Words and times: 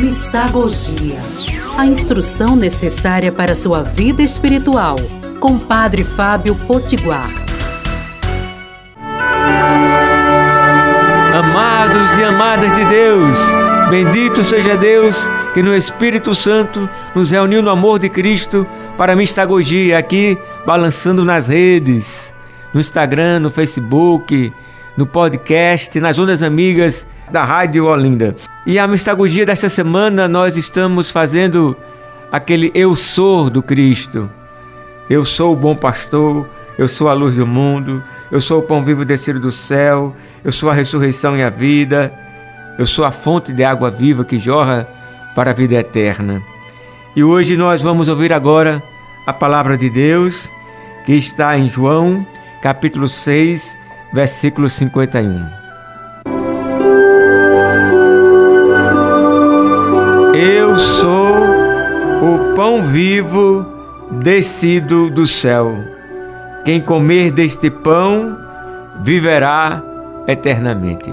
Mistagogia. 0.00 1.18
A 1.78 1.86
instrução 1.86 2.54
necessária 2.54 3.32
para 3.32 3.54
sua 3.54 3.82
vida 3.82 4.22
espiritual. 4.22 4.96
Com 5.40 5.58
Padre 5.58 6.04
Fábio 6.04 6.54
Potiguar. 6.54 7.30
Amados 11.34 12.18
e 12.18 12.24
amadas 12.24 12.76
de 12.76 12.84
Deus, 12.86 13.38
bendito 13.88 14.44
seja 14.44 14.76
Deus 14.76 15.30
que 15.54 15.62
no 15.62 15.74
Espírito 15.74 16.34
Santo 16.34 16.88
nos 17.14 17.30
reuniu 17.30 17.62
no 17.62 17.70
amor 17.70 17.98
de 17.98 18.10
Cristo 18.10 18.66
para 18.98 19.14
a 19.14 19.16
Mistagogia 19.16 19.98
aqui 19.98 20.36
balançando 20.66 21.24
nas 21.24 21.48
redes, 21.48 22.34
no 22.72 22.80
Instagram, 22.80 23.40
no 23.40 23.50
Facebook, 23.50 24.52
no 24.96 25.06
podcast, 25.06 26.00
nas 26.00 26.18
ondas 26.18 26.42
amigas 26.42 27.06
da 27.30 27.44
Rádio 27.44 27.86
Olinda. 27.86 28.34
E 28.66 28.78
a 28.78 28.86
mistagogia 28.86 29.44
desta 29.44 29.68
semana 29.68 30.26
nós 30.26 30.56
estamos 30.56 31.10
fazendo 31.10 31.76
aquele 32.32 32.70
eu 32.74 32.96
sou 32.96 33.50
do 33.50 33.62
Cristo. 33.62 34.30
Eu 35.08 35.24
sou 35.24 35.52
o 35.52 35.56
bom 35.56 35.76
pastor, 35.76 36.48
eu 36.78 36.88
sou 36.88 37.08
a 37.08 37.12
luz 37.12 37.36
do 37.36 37.46
mundo, 37.46 38.02
eu 38.30 38.40
sou 38.40 38.60
o 38.60 38.62
pão 38.62 38.84
vivo 38.84 39.04
descido 39.04 39.38
do 39.38 39.52
céu, 39.52 40.14
eu 40.44 40.50
sou 40.50 40.68
a 40.68 40.74
ressurreição 40.74 41.36
e 41.36 41.42
a 41.42 41.50
vida, 41.50 42.12
eu 42.78 42.86
sou 42.86 43.04
a 43.04 43.12
fonte 43.12 43.52
de 43.52 43.64
água 43.64 43.90
viva 43.90 44.24
que 44.24 44.38
jorra 44.38 44.86
para 45.34 45.50
a 45.50 45.54
vida 45.54 45.74
eterna. 45.74 46.42
E 47.14 47.22
hoje 47.22 47.56
nós 47.56 47.80
vamos 47.80 48.08
ouvir 48.08 48.32
agora 48.32 48.82
a 49.26 49.32
palavra 49.32 49.76
de 49.76 49.88
Deus 49.88 50.50
que 51.04 51.12
está 51.12 51.56
em 51.56 51.68
João, 51.68 52.26
capítulo 52.60 53.06
6, 53.06 53.78
versículo 54.12 54.68
51. 54.68 55.46
Eu 60.34 60.78
sou 60.78 61.36
o 62.22 62.54
pão 62.54 62.82
vivo 62.82 63.66
descido 64.10 65.10
do 65.10 65.26
céu. 65.26 65.74
Quem 66.64 66.80
comer 66.80 67.30
deste 67.30 67.70
pão 67.70 68.36
viverá 69.02 69.82
eternamente. 70.26 71.12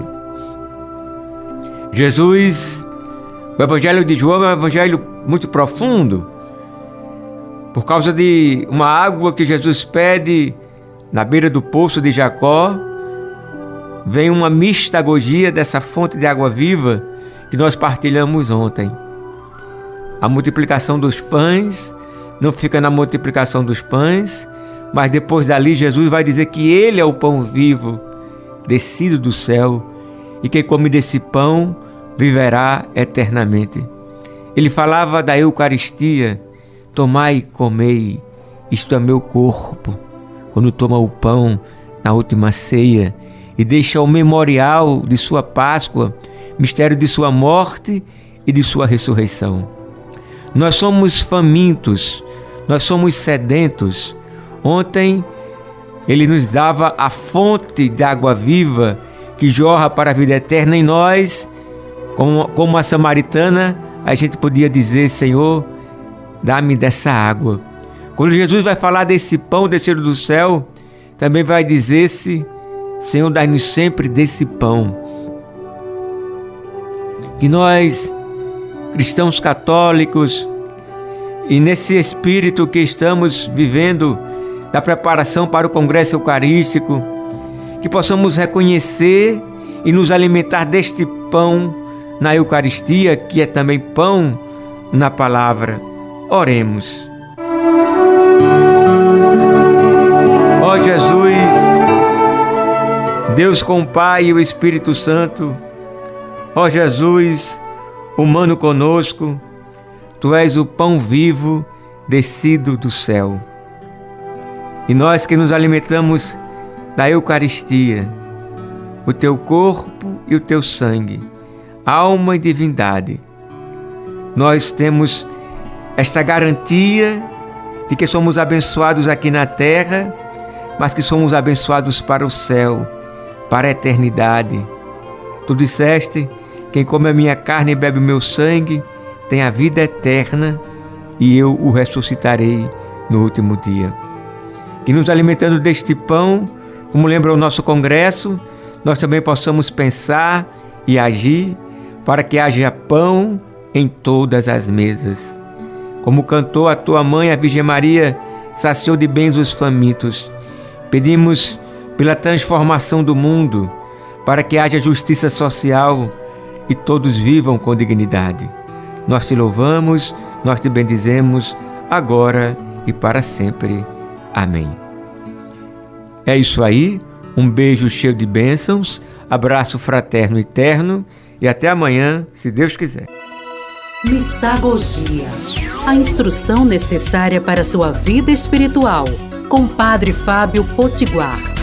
Jesus, 1.92 2.84
o 3.56 3.62
Evangelho 3.62 4.04
de 4.04 4.14
João 4.14 4.42
é 4.44 4.48
um 4.48 4.52
evangelho 4.52 5.00
muito 5.26 5.48
profundo, 5.48 6.28
por 7.72 7.84
causa 7.84 8.12
de 8.12 8.66
uma 8.68 8.86
água 8.86 9.32
que 9.32 9.44
Jesus 9.44 9.84
pede 9.84 10.52
na 11.12 11.24
beira 11.24 11.48
do 11.48 11.62
poço 11.62 12.00
de 12.00 12.10
Jacó, 12.10 12.76
vem 14.06 14.30
uma 14.30 14.50
mistagogia 14.50 15.50
dessa 15.50 15.80
fonte 15.80 16.16
de 16.16 16.26
água 16.26 16.50
viva 16.50 17.02
que 17.50 17.56
nós 17.56 17.74
partilhamos 17.74 18.50
ontem. 18.50 18.90
A 20.20 20.28
multiplicação 20.28 20.98
dos 20.98 21.20
pães 21.20 21.94
não 22.40 22.52
fica 22.52 22.80
na 22.80 22.90
multiplicação 22.90 23.64
dos 23.64 23.80
pães, 23.80 24.48
mas 24.92 25.10
depois 25.10 25.46
dali 25.46 25.74
Jesus 25.74 26.08
vai 26.08 26.22
dizer 26.22 26.46
que 26.46 26.70
Ele 26.70 27.00
é 27.00 27.04
o 27.04 27.12
pão 27.12 27.42
vivo, 27.42 28.00
descido 28.66 29.18
do 29.18 29.32
céu, 29.32 29.86
e 30.42 30.48
quem 30.48 30.62
come 30.62 30.88
desse 30.88 31.18
pão 31.18 31.76
viverá 32.16 32.84
eternamente. 32.94 33.84
Ele 34.56 34.70
falava 34.70 35.22
da 35.22 35.36
Eucaristia: 35.36 36.40
tomai 36.94 37.36
e 37.36 37.42
comei, 37.42 38.22
isto 38.70 38.94
é 38.94 39.00
meu 39.00 39.20
corpo. 39.20 39.98
Quando 40.52 40.70
toma 40.70 40.98
o 40.98 41.08
pão 41.08 41.58
na 42.04 42.12
última 42.12 42.52
ceia 42.52 43.14
e 43.56 43.64
deixa 43.64 44.00
o 44.00 44.06
memorial 44.06 45.02
de 45.06 45.16
sua 45.16 45.42
Páscoa, 45.42 46.14
mistério 46.58 46.96
de 46.96 47.06
sua 47.08 47.30
morte 47.30 48.02
e 48.46 48.52
de 48.52 48.62
sua 48.62 48.86
ressurreição. 48.86 49.68
Nós 50.54 50.76
somos 50.76 51.20
famintos, 51.20 52.22
nós 52.68 52.82
somos 52.82 53.14
sedentos. 53.14 54.14
Ontem 54.62 55.24
ele 56.06 56.26
nos 56.26 56.46
dava 56.46 56.94
a 56.96 57.10
fonte 57.10 57.88
de 57.88 58.04
água 58.04 58.34
viva 58.34 58.98
que 59.36 59.48
jorra 59.48 59.90
para 59.90 60.10
a 60.10 60.14
vida 60.14 60.34
eterna 60.34 60.76
em 60.76 60.82
nós. 60.82 61.48
Como, 62.16 62.48
como 62.48 62.76
a 62.78 62.82
samaritana, 62.82 63.76
a 64.04 64.14
gente 64.14 64.36
podia 64.36 64.68
dizer: 64.68 65.08
Senhor, 65.08 65.64
dá-me 66.42 66.76
dessa 66.76 67.10
água. 67.10 67.60
Quando 68.14 68.32
Jesus 68.32 68.62
vai 68.62 68.76
falar 68.76 69.04
desse 69.04 69.36
pão 69.36 69.68
descido 69.68 70.00
do 70.02 70.14
céu, 70.14 70.68
também 71.18 71.42
vai 71.42 71.64
dizer-se: 71.64 72.46
Senhor, 73.04 73.30
dá-nos 73.30 73.64
sempre 73.64 74.08
desse 74.08 74.44
pão. 74.44 74.96
Que 77.38 77.48
nós 77.48 78.12
cristãos 78.92 79.40
católicos, 79.40 80.48
e 81.48 81.60
nesse 81.60 81.94
espírito 81.94 82.66
que 82.66 82.78
estamos 82.78 83.50
vivendo 83.54 84.18
da 84.72 84.80
preparação 84.80 85.46
para 85.46 85.66
o 85.66 85.70
Congresso 85.70 86.14
Eucarístico, 86.16 87.02
que 87.82 87.88
possamos 87.88 88.36
reconhecer 88.36 89.40
e 89.84 89.92
nos 89.92 90.10
alimentar 90.10 90.64
deste 90.64 91.04
pão 91.30 91.74
na 92.20 92.34
Eucaristia, 92.34 93.16
que 93.16 93.42
é 93.42 93.46
também 93.46 93.78
pão 93.78 94.38
na 94.92 95.10
palavra. 95.10 95.80
Oremos. 96.30 96.86
Ó 100.62 100.78
Jesus, 100.78 101.03
Deus 103.34 103.64
com 103.64 103.80
o 103.80 103.86
Pai 103.86 104.26
e 104.26 104.32
o 104.32 104.38
Espírito 104.38 104.94
Santo, 104.94 105.56
ó 106.54 106.70
Jesus, 106.70 107.60
humano 108.16 108.56
conosco, 108.56 109.40
tu 110.20 110.32
és 110.32 110.56
o 110.56 110.64
pão 110.64 111.00
vivo 111.00 111.66
descido 112.08 112.76
do 112.76 112.92
céu. 112.92 113.40
E 114.88 114.94
nós 114.94 115.26
que 115.26 115.36
nos 115.36 115.50
alimentamos 115.50 116.38
da 116.96 117.10
Eucaristia, 117.10 118.08
o 119.04 119.12
teu 119.12 119.36
corpo 119.36 120.20
e 120.28 120.36
o 120.36 120.40
teu 120.40 120.62
sangue, 120.62 121.20
alma 121.84 122.36
e 122.36 122.38
divindade, 122.38 123.20
nós 124.36 124.70
temos 124.70 125.26
esta 125.96 126.22
garantia 126.22 127.20
de 127.88 127.96
que 127.96 128.06
somos 128.06 128.38
abençoados 128.38 129.08
aqui 129.08 129.28
na 129.28 129.44
terra, 129.44 130.14
mas 130.78 130.94
que 130.94 131.02
somos 131.02 131.34
abençoados 131.34 132.00
para 132.00 132.24
o 132.24 132.30
céu, 132.30 132.86
para 133.48 133.68
a 133.68 133.70
eternidade. 133.70 134.64
Tu 135.46 135.54
disseste 135.54 136.28
quem 136.72 136.84
come 136.84 137.08
a 137.08 137.14
minha 137.14 137.36
carne 137.36 137.72
e 137.72 137.76
bebe 137.76 137.98
o 137.98 138.02
meu 138.02 138.20
sangue 138.20 138.82
tem 139.28 139.42
a 139.42 139.50
vida 139.50 139.82
eterna 139.82 140.60
e 141.18 141.36
eu 141.36 141.54
o 141.54 141.70
ressuscitarei 141.70 142.68
no 143.08 143.22
último 143.22 143.56
dia. 143.56 143.92
Que 144.84 144.92
nos 144.92 145.08
alimentando 145.08 145.58
deste 145.58 145.94
pão, 145.94 146.50
como 146.92 147.06
lembra 147.06 147.32
o 147.32 147.36
nosso 147.36 147.62
congresso, 147.62 148.38
nós 148.84 148.98
também 148.98 149.20
possamos 149.22 149.70
pensar 149.70 150.46
e 150.86 150.98
agir 150.98 151.56
para 152.04 152.22
que 152.22 152.38
haja 152.38 152.70
pão 152.70 153.40
em 153.72 153.88
todas 153.88 154.46
as 154.46 154.66
mesas. 154.66 155.38
Como 156.02 156.22
cantou 156.22 156.68
a 156.68 156.76
tua 156.76 157.02
mãe, 157.02 157.32
a 157.32 157.36
Virgem 157.36 157.62
Maria, 157.62 158.18
saciou 158.54 158.96
de 158.96 159.06
bens 159.06 159.38
os 159.38 159.52
famintos. 159.52 160.30
Pedimos 160.90 161.58
pela 161.96 162.14
transformação 162.14 163.02
do 163.02 163.14
mundo, 163.14 163.70
para 164.24 164.42
que 164.42 164.58
haja 164.58 164.80
justiça 164.80 165.28
social 165.30 166.08
e 166.68 166.74
todos 166.74 167.18
vivam 167.18 167.58
com 167.58 167.74
dignidade. 167.74 168.48
Nós 169.06 169.28
te 169.28 169.34
louvamos, 169.34 170.14
nós 170.44 170.60
te 170.60 170.68
bendizemos, 170.68 171.56
agora 171.90 172.56
e 172.86 172.92
para 172.92 173.22
sempre. 173.22 173.84
Amém. 174.32 174.70
É 176.26 176.36
isso 176.36 176.62
aí, 176.62 176.98
um 177.36 177.50
beijo 177.50 177.88
cheio 177.90 178.14
de 178.14 178.24
bênçãos, 178.24 179.00
abraço 179.28 179.78
fraterno 179.78 180.38
e 180.38 180.44
terno 180.44 181.04
e 181.40 181.46
até 181.46 181.68
amanhã, 181.68 182.26
se 182.34 182.50
Deus 182.50 182.76
quiser. 182.76 183.06
Mistagogia 184.06 185.26
a 185.86 185.94
instrução 185.94 186.64
necessária 186.64 187.40
para 187.40 187.62
sua 187.62 187.92
vida 187.92 188.30
espiritual, 188.30 189.04
com 189.48 189.68
Padre 189.68 190.12
Fábio 190.12 190.64
Potiguar. 190.64 191.53